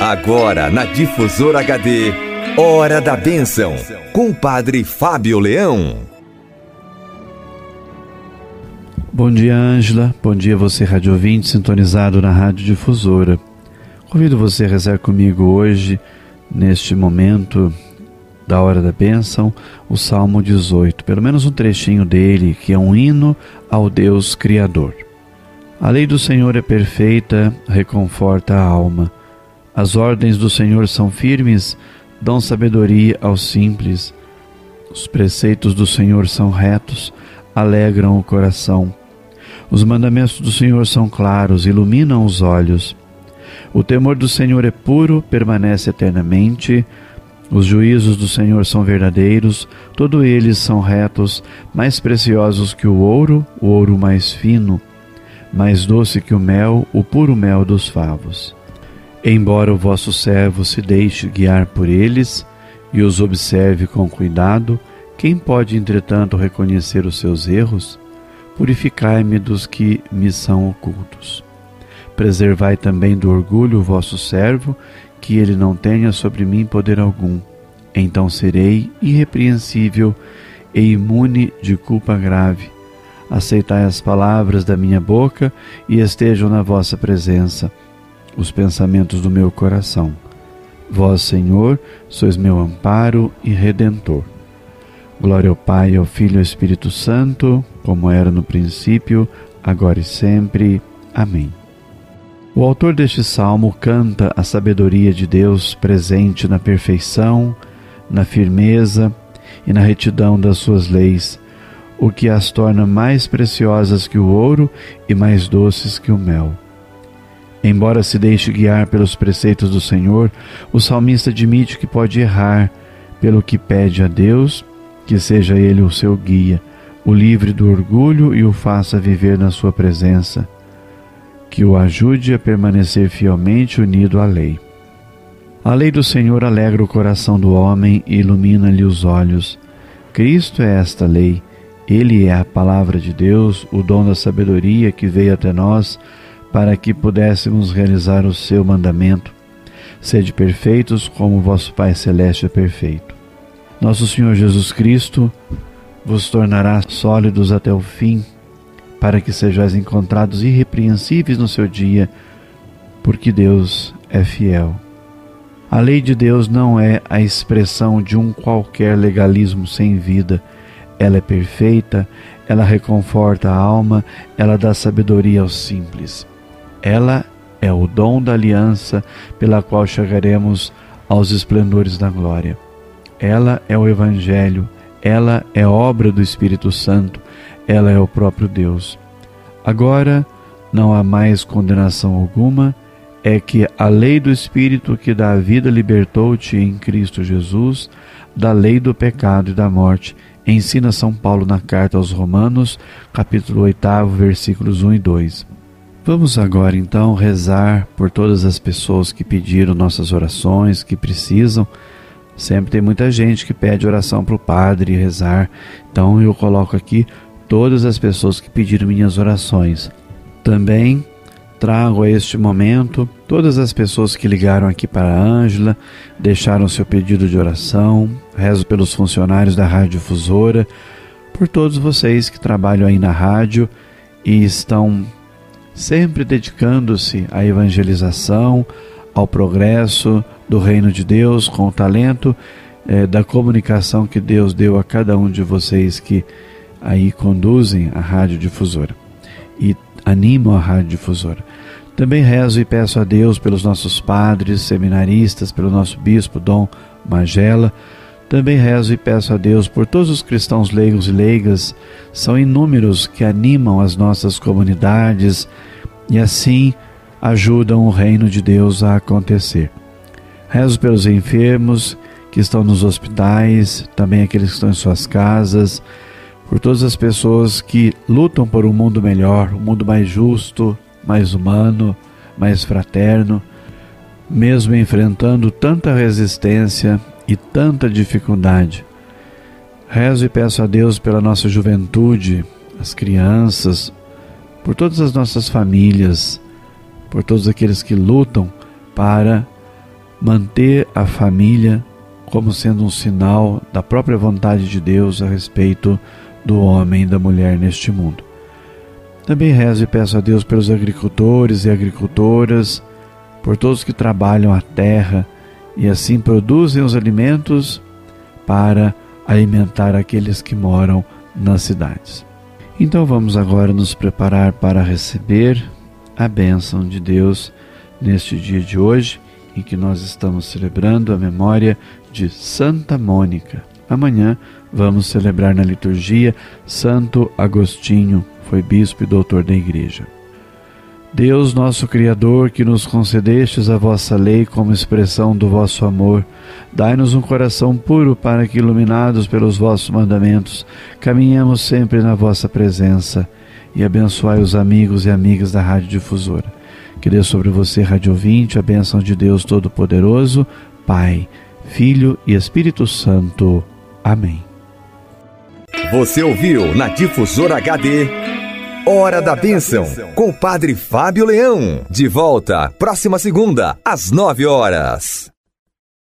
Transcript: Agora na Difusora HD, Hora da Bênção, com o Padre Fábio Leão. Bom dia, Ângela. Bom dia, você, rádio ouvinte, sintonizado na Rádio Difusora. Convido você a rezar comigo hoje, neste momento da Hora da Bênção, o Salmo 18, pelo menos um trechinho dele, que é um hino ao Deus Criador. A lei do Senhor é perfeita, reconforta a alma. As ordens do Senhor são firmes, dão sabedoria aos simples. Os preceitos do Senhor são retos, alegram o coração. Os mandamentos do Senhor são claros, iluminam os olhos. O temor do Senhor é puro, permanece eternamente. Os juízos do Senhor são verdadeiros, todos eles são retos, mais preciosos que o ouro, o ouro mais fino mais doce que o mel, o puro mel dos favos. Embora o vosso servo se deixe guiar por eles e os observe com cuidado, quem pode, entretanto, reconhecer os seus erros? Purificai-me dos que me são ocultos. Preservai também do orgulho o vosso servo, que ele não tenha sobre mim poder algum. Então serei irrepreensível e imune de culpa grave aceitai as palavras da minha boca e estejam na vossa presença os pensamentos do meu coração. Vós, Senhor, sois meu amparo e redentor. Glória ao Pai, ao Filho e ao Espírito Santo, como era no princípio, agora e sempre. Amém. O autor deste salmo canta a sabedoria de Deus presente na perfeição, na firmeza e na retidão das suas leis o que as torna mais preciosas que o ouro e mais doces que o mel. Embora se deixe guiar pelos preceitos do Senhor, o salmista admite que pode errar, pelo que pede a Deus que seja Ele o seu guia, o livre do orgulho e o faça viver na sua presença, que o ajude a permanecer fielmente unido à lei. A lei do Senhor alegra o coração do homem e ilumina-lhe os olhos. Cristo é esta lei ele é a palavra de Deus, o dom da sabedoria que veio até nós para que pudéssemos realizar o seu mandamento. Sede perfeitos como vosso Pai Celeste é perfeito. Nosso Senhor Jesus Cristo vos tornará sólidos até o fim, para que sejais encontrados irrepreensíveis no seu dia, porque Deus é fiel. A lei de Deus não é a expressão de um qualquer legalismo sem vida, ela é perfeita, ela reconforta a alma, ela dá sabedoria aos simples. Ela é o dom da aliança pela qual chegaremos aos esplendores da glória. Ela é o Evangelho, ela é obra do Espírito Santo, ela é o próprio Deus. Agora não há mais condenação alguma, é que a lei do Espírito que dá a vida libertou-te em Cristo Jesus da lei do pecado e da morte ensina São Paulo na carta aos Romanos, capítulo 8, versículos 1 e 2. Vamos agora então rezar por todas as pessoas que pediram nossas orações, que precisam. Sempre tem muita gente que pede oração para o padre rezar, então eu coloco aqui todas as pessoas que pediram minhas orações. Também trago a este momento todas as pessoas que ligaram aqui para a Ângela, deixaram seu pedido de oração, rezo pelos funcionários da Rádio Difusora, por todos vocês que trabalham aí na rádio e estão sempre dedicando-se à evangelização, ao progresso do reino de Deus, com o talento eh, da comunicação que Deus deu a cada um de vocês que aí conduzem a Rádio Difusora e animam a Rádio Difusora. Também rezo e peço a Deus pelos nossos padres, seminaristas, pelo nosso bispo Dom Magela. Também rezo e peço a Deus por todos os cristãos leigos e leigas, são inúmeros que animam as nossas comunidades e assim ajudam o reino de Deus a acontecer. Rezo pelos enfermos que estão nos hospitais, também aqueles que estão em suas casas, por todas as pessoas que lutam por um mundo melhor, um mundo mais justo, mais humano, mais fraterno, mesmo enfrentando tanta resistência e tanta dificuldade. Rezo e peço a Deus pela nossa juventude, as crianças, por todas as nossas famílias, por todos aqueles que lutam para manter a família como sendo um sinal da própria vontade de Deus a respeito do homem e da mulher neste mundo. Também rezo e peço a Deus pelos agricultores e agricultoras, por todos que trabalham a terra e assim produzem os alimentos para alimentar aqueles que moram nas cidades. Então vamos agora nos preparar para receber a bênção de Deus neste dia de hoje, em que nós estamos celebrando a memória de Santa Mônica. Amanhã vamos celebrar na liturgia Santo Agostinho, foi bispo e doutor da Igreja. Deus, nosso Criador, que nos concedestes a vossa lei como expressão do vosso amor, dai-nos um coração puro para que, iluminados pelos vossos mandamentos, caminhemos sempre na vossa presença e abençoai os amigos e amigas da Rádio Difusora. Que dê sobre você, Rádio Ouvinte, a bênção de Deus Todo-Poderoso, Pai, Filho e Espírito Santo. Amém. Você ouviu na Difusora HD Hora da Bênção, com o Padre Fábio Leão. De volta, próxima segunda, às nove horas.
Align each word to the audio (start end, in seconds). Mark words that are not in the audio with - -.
Agora 0.00 0.70
na 0.70 0.84
Difusora 0.84 1.60
HD, 1.60 2.12
Hora 2.56 3.00
da 3.00 3.16
Bênção, 3.16 3.74
com 4.12 4.30
o 4.30 4.34
Padre 4.34 4.84
Fábio 4.84 5.38
Leão. 5.38 5.98
Bom 9.12 9.30
dia, 9.30 9.54
Ângela. 9.54 10.14
Bom 10.22 10.34
dia, 10.34 10.56
você, 10.56 10.84
rádio 10.84 11.12
ouvinte, 11.12 11.48
sintonizado 11.48 12.20
na 12.20 12.30
Rádio 12.30 12.64
Difusora. 12.64 13.38
Convido 14.10 14.36
você 14.36 14.64
a 14.64 14.68
rezar 14.68 14.98
comigo 14.98 15.44
hoje, 15.44 16.00
neste 16.50 16.94
momento 16.94 17.72
da 18.46 18.60
Hora 18.60 18.82
da 18.82 18.92
Bênção, 18.92 19.52
o 19.88 19.96
Salmo 19.96 20.42
18, 20.42 21.04
pelo 21.04 21.22
menos 21.22 21.46
um 21.46 21.50
trechinho 21.50 22.04
dele, 22.04 22.56
que 22.60 22.72
é 22.72 22.78
um 22.78 22.94
hino 22.96 23.36
ao 23.70 23.88
Deus 23.88 24.34
Criador. 24.34 24.94
A 25.80 25.90
lei 25.90 26.06
do 26.06 26.18
Senhor 26.18 26.56
é 26.56 26.62
perfeita, 26.62 27.54
reconforta 27.68 28.54
a 28.54 28.62
alma. 28.62 29.10
As 29.74 29.96
ordens 29.96 30.36
do 30.36 30.50
Senhor 30.50 30.86
são 30.86 31.10
firmes, 31.10 31.76
dão 32.20 32.40
sabedoria 32.40 33.18
aos 33.20 33.42
simples. 33.42 34.12
Os 34.90 35.06
preceitos 35.06 35.74
do 35.74 35.86
Senhor 35.86 36.28
são 36.28 36.50
retos, 36.50 37.12
alegram 37.54 38.18
o 38.18 38.22
coração. 38.22 38.94
Os 39.70 39.82
mandamentos 39.84 40.40
do 40.40 40.52
Senhor 40.52 40.86
são 40.86 41.08
claros, 41.08 41.66
iluminam 41.66 42.24
os 42.24 42.42
olhos. 42.42 42.94
O 43.72 43.82
temor 43.82 44.16
do 44.16 44.28
Senhor 44.28 44.64
é 44.64 44.70
puro, 44.70 45.24
permanece 45.30 45.88
eternamente. 45.88 46.84
Os 47.50 47.66
juízos 47.66 48.16
do 48.16 48.28
Senhor 48.28 48.64
são 48.66 48.82
verdadeiros, 48.82 49.68
todos 49.96 50.24
eles 50.24 50.58
são 50.58 50.80
retos, 50.80 51.42
mais 51.74 52.00
preciosos 52.00 52.74
que 52.74 52.86
o 52.86 52.96
ouro, 52.96 53.46
o 53.60 53.66
ouro 53.66 53.98
mais 53.98 54.32
fino 54.32 54.80
mais 55.52 55.84
doce 55.84 56.20
que 56.20 56.34
o 56.34 56.40
mel, 56.40 56.86
o 56.92 57.04
puro 57.04 57.36
mel 57.36 57.64
dos 57.64 57.86
favos. 57.86 58.56
Embora 59.24 59.72
o 59.72 59.76
vosso 59.76 60.12
servo 60.12 60.64
se 60.64 60.82
deixe 60.82 61.28
guiar 61.28 61.66
por 61.66 61.88
eles 61.88 62.44
e 62.92 63.02
os 63.02 63.20
observe 63.20 63.86
com 63.86 64.08
cuidado, 64.08 64.80
quem 65.16 65.38
pode, 65.38 65.76
entretanto, 65.76 66.36
reconhecer 66.36 67.06
os 67.06 67.18
seus 67.18 67.46
erros? 67.46 68.00
Purificai-me 68.56 69.38
dos 69.38 69.64
que 69.64 70.02
me 70.10 70.32
são 70.32 70.68
ocultos. 70.68 71.44
Preservai 72.16 72.76
também 72.76 73.16
do 73.16 73.30
orgulho 73.30 73.78
o 73.78 73.82
vosso 73.82 74.18
servo, 74.18 74.76
que 75.20 75.38
ele 75.38 75.54
não 75.54 75.76
tenha 75.76 76.10
sobre 76.10 76.44
mim 76.44 76.66
poder 76.66 76.98
algum. 76.98 77.38
Então 77.94 78.28
serei 78.28 78.90
irrepreensível 79.00 80.14
e 80.74 80.92
imune 80.92 81.52
de 81.62 81.76
culpa 81.76 82.16
grave 82.16 82.70
aceitai 83.32 83.84
as 83.84 83.98
palavras 83.98 84.62
da 84.62 84.76
minha 84.76 85.00
boca 85.00 85.50
e 85.88 86.00
estejam 86.00 86.50
na 86.50 86.62
vossa 86.62 86.98
presença 86.98 87.72
os 88.36 88.50
pensamentos 88.50 89.20
do 89.20 89.30
meu 89.30 89.50
coração. 89.50 90.14
Vós, 90.90 91.22
Senhor, 91.22 91.78
sois 92.08 92.36
meu 92.36 92.58
amparo 92.58 93.32
e 93.42 93.50
redentor. 93.50 94.22
Glória 95.20 95.50
ao 95.50 95.56
Pai, 95.56 95.96
ao 95.96 96.04
Filho 96.04 96.34
e 96.34 96.36
ao 96.38 96.42
Espírito 96.42 96.90
Santo, 96.90 97.64
como 97.82 98.10
era 98.10 98.30
no 98.30 98.42
princípio, 98.42 99.28
agora 99.62 100.00
e 100.00 100.04
sempre. 100.04 100.82
Amém. 101.14 101.52
O 102.54 102.62
autor 102.64 102.94
deste 102.94 103.24
salmo 103.24 103.74
canta 103.80 104.32
a 104.36 104.42
sabedoria 104.42 105.12
de 105.12 105.26
Deus 105.26 105.74
presente 105.74 106.46
na 106.46 106.58
perfeição, 106.58 107.56
na 108.10 108.24
firmeza 108.24 109.14
e 109.66 109.72
na 109.72 109.80
retidão 109.80 110.38
das 110.38 110.58
suas 110.58 110.88
leis 110.88 111.40
o 112.02 112.10
que 112.10 112.28
as 112.28 112.50
torna 112.50 112.84
mais 112.84 113.28
preciosas 113.28 114.08
que 114.08 114.18
o 114.18 114.26
ouro 114.26 114.68
e 115.08 115.14
mais 115.14 115.46
doces 115.46 116.00
que 116.00 116.10
o 116.10 116.18
mel. 116.18 116.52
Embora 117.62 118.02
se 118.02 118.18
deixe 118.18 118.50
guiar 118.50 118.86
pelos 118.86 119.14
preceitos 119.14 119.70
do 119.70 119.80
Senhor, 119.80 120.30
o 120.72 120.80
salmista 120.80 121.30
admite 121.30 121.78
que 121.78 121.86
pode 121.86 122.20
errar, 122.20 122.70
pelo 123.20 123.42
que 123.42 123.56
pede 123.56 124.02
a 124.02 124.08
Deus 124.08 124.64
que 125.06 125.18
seja 125.18 125.56
Ele 125.56 125.82
o 125.82 125.90
seu 125.90 126.16
guia, 126.16 126.60
o 127.04 127.12
livre 127.12 127.52
do 127.52 127.70
orgulho 127.70 128.34
e 128.34 128.44
o 128.44 128.52
faça 128.52 128.98
viver 128.98 129.36
na 129.36 129.50
sua 129.50 129.72
presença, 129.72 130.48
que 131.50 131.64
o 131.64 131.76
ajude 131.76 132.34
a 132.34 132.38
permanecer 132.38 133.08
fielmente 133.08 133.80
unido 133.80 134.20
à 134.20 134.24
lei. 134.24 134.58
A 135.64 135.74
lei 135.74 135.90
do 135.90 136.02
Senhor 136.02 136.44
alegra 136.44 136.82
o 136.82 136.88
coração 136.88 137.38
do 137.38 137.52
homem 137.52 138.02
e 138.06 138.16
ilumina-lhe 138.16 138.84
os 138.84 139.04
olhos. 139.04 139.58
Cristo 140.12 140.62
é 140.62 140.80
esta 140.80 141.06
lei 141.06 141.42
ele 141.86 142.26
é 142.26 142.32
a 142.32 142.44
palavra 142.44 142.98
de 142.98 143.12
Deus, 143.12 143.66
o 143.72 143.82
dom 143.82 144.06
da 144.06 144.14
sabedoria 144.14 144.92
que 144.92 145.06
veio 145.06 145.34
até 145.34 145.52
nós 145.52 145.98
para 146.52 146.76
que 146.76 146.92
pudéssemos 146.92 147.72
realizar 147.72 148.26
o 148.26 148.34
seu 148.34 148.62
mandamento. 148.62 149.32
Sede 150.00 150.32
perfeitos 150.32 151.08
como 151.08 151.40
vosso 151.40 151.72
Pai 151.72 151.94
Celeste 151.94 152.46
é 152.46 152.48
perfeito. 152.48 153.14
Nosso 153.80 154.06
Senhor 154.06 154.34
Jesus 154.34 154.70
Cristo 154.70 155.32
vos 156.04 156.28
tornará 156.28 156.80
sólidos 156.86 157.50
até 157.50 157.72
o 157.72 157.80
fim, 157.80 158.24
para 159.00 159.20
que 159.20 159.32
sejais 159.32 159.74
encontrados 159.74 160.42
irrepreensíveis 160.42 161.38
no 161.38 161.48
seu 161.48 161.66
dia, 161.66 162.08
porque 163.02 163.32
Deus 163.32 163.94
é 164.10 164.22
fiel. 164.22 164.76
A 165.70 165.80
lei 165.80 166.02
de 166.02 166.14
Deus 166.14 166.48
não 166.48 166.78
é 166.78 167.00
a 167.08 167.20
expressão 167.20 168.02
de 168.02 168.16
um 168.16 168.32
qualquer 168.32 168.96
legalismo 168.96 169.66
sem 169.66 169.96
vida, 169.96 170.42
ela 170.98 171.16
é 171.16 171.20
perfeita, 171.20 172.06
ela 172.46 172.62
reconforta 172.62 173.50
a 173.50 173.56
alma, 173.56 174.04
ela 174.36 174.58
dá 174.58 174.74
sabedoria 174.74 175.40
aos 175.40 175.56
simples. 175.56 176.26
Ela 176.82 177.24
é 177.60 177.72
o 177.72 177.86
dom 177.86 178.20
da 178.20 178.32
aliança 178.32 179.04
pela 179.38 179.62
qual 179.62 179.86
chegaremos 179.86 180.72
aos 181.08 181.30
esplendores 181.30 181.96
da 181.96 182.10
glória. 182.10 182.58
Ela 183.20 183.62
é 183.68 183.78
o 183.78 183.88
Evangelho, 183.88 184.68
ela 185.00 185.44
é 185.54 185.66
obra 185.66 186.10
do 186.10 186.20
Espírito 186.20 186.72
Santo, 186.72 187.20
ela 187.68 187.90
é 187.90 187.98
o 187.98 188.08
próprio 188.08 188.48
Deus. 188.48 188.98
Agora 189.64 190.26
não 190.72 190.92
há 190.92 191.04
mais 191.04 191.44
condenação 191.44 192.14
alguma, 192.14 192.74
é 193.22 193.38
que 193.38 193.68
a 193.78 193.88
lei 193.88 194.18
do 194.18 194.30
Espírito 194.30 194.96
que 194.96 195.14
dá 195.14 195.32
a 195.32 195.38
vida 195.38 195.70
libertou-te 195.70 196.56
em 196.56 196.74
Cristo 196.74 197.22
Jesus 197.22 197.88
da 198.34 198.50
lei 198.52 198.80
do 198.80 198.94
pecado 198.94 199.50
e 199.50 199.54
da 199.54 199.70
morte 199.70 200.16
ensina 200.46 200.90
São 200.90 201.12
Paulo 201.12 201.46
na 201.46 201.60
carta 201.60 201.96
aos 201.96 202.10
Romanos, 202.10 202.78
capítulo 203.12 203.60
8, 203.62 204.06
versículos 204.08 204.82
1 204.82 204.94
e 204.94 204.98
2. 204.98 205.61
Vamos 206.04 206.36
agora 206.36 206.76
então 206.76 207.14
rezar 207.14 207.86
por 207.96 208.10
todas 208.10 208.44
as 208.44 208.58
pessoas 208.58 209.12
que 209.12 209.22
pediram 209.22 209.72
nossas 209.72 210.12
orações, 210.12 210.82
que 210.82 210.96
precisam. 210.96 211.64
Sempre 212.36 212.72
tem 212.72 212.80
muita 212.80 213.08
gente 213.08 213.46
que 213.46 213.54
pede 213.54 213.86
oração 213.86 214.24
para 214.24 214.34
o 214.34 214.38
padre 214.38 214.96
rezar, 214.96 215.48
então 215.90 216.20
eu 216.20 216.34
coloco 216.34 216.76
aqui 216.76 217.06
todas 217.48 217.84
as 217.84 217.98
pessoas 217.98 218.40
que 218.40 218.50
pediram 218.50 218.88
minhas 218.88 219.16
orações. 219.16 219.92
Também 220.42 221.06
trago 221.60 222.02
a 222.02 222.10
este 222.10 222.36
momento 222.36 223.08
todas 223.28 223.56
as 223.56 223.72
pessoas 223.72 224.16
que 224.16 224.26
ligaram 224.26 224.66
aqui 224.66 224.88
para 224.88 225.06
a 225.06 225.22
Ângela, 225.22 225.76
deixaram 226.18 226.66
seu 226.66 226.84
pedido 226.84 227.28
de 227.28 227.38
oração, 227.38 228.10
rezo 228.36 228.66
pelos 228.66 228.92
funcionários 228.92 229.54
da 229.54 229.68
Rádio 229.68 230.00
Difusora, 230.00 230.66
por 231.32 231.46
todos 231.46 231.78
vocês 231.78 232.28
que 232.28 232.40
trabalham 232.40 232.88
aí 232.88 232.98
na 232.98 233.12
rádio 233.12 233.68
e 234.24 234.42
estão 234.42 235.06
sempre 235.74 236.24
dedicando-se 236.24 237.26
à 237.30 237.44
evangelização, 237.44 238.64
ao 239.14 239.26
progresso 239.26 240.24
do 240.48 240.58
reino 240.58 240.90
de 240.90 241.04
Deus, 241.04 241.48
com 241.48 241.68
o 241.68 241.72
talento 241.72 242.34
eh, 242.86 243.06
da 243.06 243.22
comunicação 243.22 244.06
que 244.06 244.20
Deus 244.20 244.54
deu 244.54 244.78
a 244.78 244.84
cada 244.84 245.16
um 245.16 245.30
de 245.30 245.42
vocês 245.42 246.00
que 246.00 246.24
aí 246.80 247.12
conduzem 247.12 247.90
a 247.94 248.00
Rádio 248.00 248.38
Difusora 248.38 248.94
e 249.58 249.76
animam 250.04 250.56
a 250.56 250.60
Rádio 250.60 250.90
Difusora. 250.90 251.44
Também 251.94 252.22
rezo 252.22 252.60
e 252.60 252.64
peço 252.64 252.98
a 252.98 253.04
Deus 253.04 253.38
pelos 253.38 253.62
nossos 253.62 254.00
padres, 254.00 254.62
seminaristas, 254.62 255.52
pelo 255.52 255.70
nosso 255.70 256.00
bispo 256.00 256.40
Dom 256.40 256.66
Magela. 257.08 257.72
Também 258.32 258.56
rezo 258.56 258.94
e 258.94 258.96
peço 258.96 259.34
a 259.34 259.36
Deus 259.36 259.68
por 259.68 259.84
todos 259.84 260.08
os 260.08 260.22
cristãos 260.22 260.70
leigos 260.70 261.06
e 261.06 261.12
leigas, 261.12 261.74
são 262.14 262.38
inúmeros 262.38 263.06
que 263.06 263.24
animam 263.24 263.78
as 263.78 263.94
nossas 263.94 264.38
comunidades 264.38 265.46
e 266.08 266.18
assim 266.18 266.72
ajudam 267.20 267.86
o 267.86 267.90
reino 267.90 268.30
de 268.30 268.40
Deus 268.40 268.82
a 268.82 268.96
acontecer. 268.96 269.70
Rezo 270.48 270.80
pelos 270.80 271.04
enfermos 271.04 271.94
que 272.30 272.40
estão 272.40 272.64
nos 272.64 272.82
hospitais, 272.82 273.86
também 273.94 274.22
aqueles 274.22 274.48
que 274.48 274.54
estão 274.54 274.70
em 274.70 274.72
suas 274.72 275.06
casas, 275.06 275.82
por 276.48 276.58
todas 276.58 276.82
as 276.82 276.96
pessoas 276.96 277.60
que 277.60 277.92
lutam 278.08 278.48
por 278.48 278.64
um 278.64 278.72
mundo 278.72 279.02
melhor, 279.02 279.52
um 279.52 279.60
mundo 279.60 279.84
mais 279.84 280.08
justo, 280.08 280.74
mais 281.06 281.34
humano, 281.34 281.94
mais 282.38 282.64
fraterno, 282.64 283.42
mesmo 284.30 284.74
enfrentando 284.74 285.50
tanta 285.50 285.94
resistência 285.94 286.98
e 287.32 287.36
tanta 287.36 287.88
dificuldade. 287.88 288.84
Rezo 289.88 290.26
e 290.26 290.28
peço 290.28 290.62
a 290.62 290.66
Deus 290.66 290.98
pela 290.98 291.20
nossa 291.20 291.48
juventude, 291.48 292.44
as 292.78 292.94
crianças, 292.94 293.92
por 294.62 294.74
todas 294.74 295.00
as 295.00 295.12
nossas 295.12 295.48
famílias, 295.48 296.40
por 297.10 297.22
todos 297.22 297.48
aqueles 297.48 297.82
que 297.82 297.94
lutam 297.94 298.52
para 298.94 299.46
manter 300.20 300.86
a 300.94 301.06
família 301.06 301.84
como 302.26 302.52
sendo 302.52 302.84
um 302.84 302.90
sinal 302.90 303.62
da 303.72 303.82
própria 303.82 304.16
vontade 304.16 304.68
de 304.68 304.80
Deus 304.80 305.20
a 305.20 305.26
respeito 305.26 305.98
do 306.44 306.60
homem 306.60 307.02
e 307.02 307.06
da 307.06 307.18
mulher 307.18 307.58
neste 307.58 307.90
mundo. 307.90 308.24
Também 309.26 309.52
rezo 309.52 309.84
e 309.84 309.86
peço 309.86 310.16
a 310.16 310.20
Deus 310.20 310.42
pelos 310.42 310.70
agricultores 310.70 311.64
e 311.64 311.70
agricultoras, 311.70 312.82
por 313.42 313.56
todos 313.56 313.84
que 313.84 313.92
trabalham 313.92 314.52
a 314.52 314.60
terra 314.60 315.26
e 315.76 315.88
assim 315.88 316.20
produzem 316.20 316.82
os 316.82 316.94
alimentos 316.94 317.80
para 318.46 318.94
alimentar 319.26 319.94
aqueles 319.94 320.42
que 320.42 320.54
moram 320.54 321.04
nas 321.34 321.62
cidades. 321.62 322.24
Então 322.78 323.06
vamos 323.06 323.36
agora 323.36 323.72
nos 323.72 323.94
preparar 323.94 324.52
para 324.52 324.82
receber 324.82 325.62
a 326.16 326.28
bênção 326.28 326.86
de 326.86 327.00
Deus 327.00 327.52
neste 328.00 328.36
dia 328.36 328.60
de 328.60 328.78
hoje, 328.78 329.20
em 329.56 329.62
que 329.62 329.76
nós 329.76 330.02
estamos 330.02 330.46
celebrando 330.46 331.12
a 331.12 331.16
memória 331.16 331.78
de 332.10 332.28
Santa 332.28 332.98
Mônica. 332.98 333.62
Amanhã 333.88 334.36
vamos 334.72 335.06
celebrar 335.06 335.54
na 335.54 335.62
liturgia 335.62 336.34
Santo 336.66 337.30
Agostinho, 337.36 338.24
foi 338.48 338.62
bispo 338.62 339.04
e 339.04 339.06
doutor 339.06 339.44
da 339.44 339.54
Igreja. 339.54 340.06
Deus, 341.14 341.52
nosso 341.52 341.86
Criador, 341.86 342.50
que 342.50 342.64
nos 342.64 342.86
concedestes 342.86 343.68
a 343.68 343.76
vossa 343.76 344.16
lei 344.16 344.46
como 344.46 344.72
expressão 344.72 345.36
do 345.36 345.46
vosso 345.46 345.84
amor, 345.84 346.24
dai-nos 346.72 347.12
um 347.12 347.20
coração 347.20 347.76
puro 347.76 348.16
para 348.16 348.46
que, 348.48 348.58
iluminados 348.58 349.26
pelos 349.26 349.58
vossos 349.58 349.90
mandamentos, 349.90 350.64
caminhemos 351.00 351.60
sempre 351.60 352.00
na 352.00 352.14
vossa 352.14 352.48
presença 352.48 353.28
e 353.74 353.84
abençoai 353.84 354.40
os 354.40 354.54
amigos 354.54 355.04
e 355.04 355.10
amigas 355.10 355.52
da 355.52 355.60
Rádio 355.60 355.88
Difusora. 355.88 356.50
Que 356.98 357.10
dê 357.10 357.22
sobre 357.22 357.50
você, 357.50 357.82
Rádio 357.82 358.12
Ouvinte, 358.12 358.58
a 358.58 358.62
bênção 358.62 359.00
de 359.00 359.14
Deus 359.14 359.44
Todo-Poderoso, 359.44 360.46
Pai, 360.86 361.28
Filho 361.66 362.18
e 362.26 362.32
Espírito 362.32 362.86
Santo. 362.86 363.62
Amém. 364.02 364.42
Você 365.90 366.22
ouviu 366.22 366.74
na 366.74 366.88
Difusora 366.88 367.58
HD 367.58 368.08
Hora 368.84 369.22
da 369.22 369.36
Bênção, 369.36 369.86
com 370.16 370.30
o 370.30 370.32
Padre 370.32 370.74
Fábio 370.74 371.24
Leão. 371.24 371.86
De 371.88 372.08
volta, 372.08 372.68
próxima 372.80 373.16
segunda, 373.16 373.78
às 373.84 374.10
nove 374.10 374.44
horas. 374.44 375.30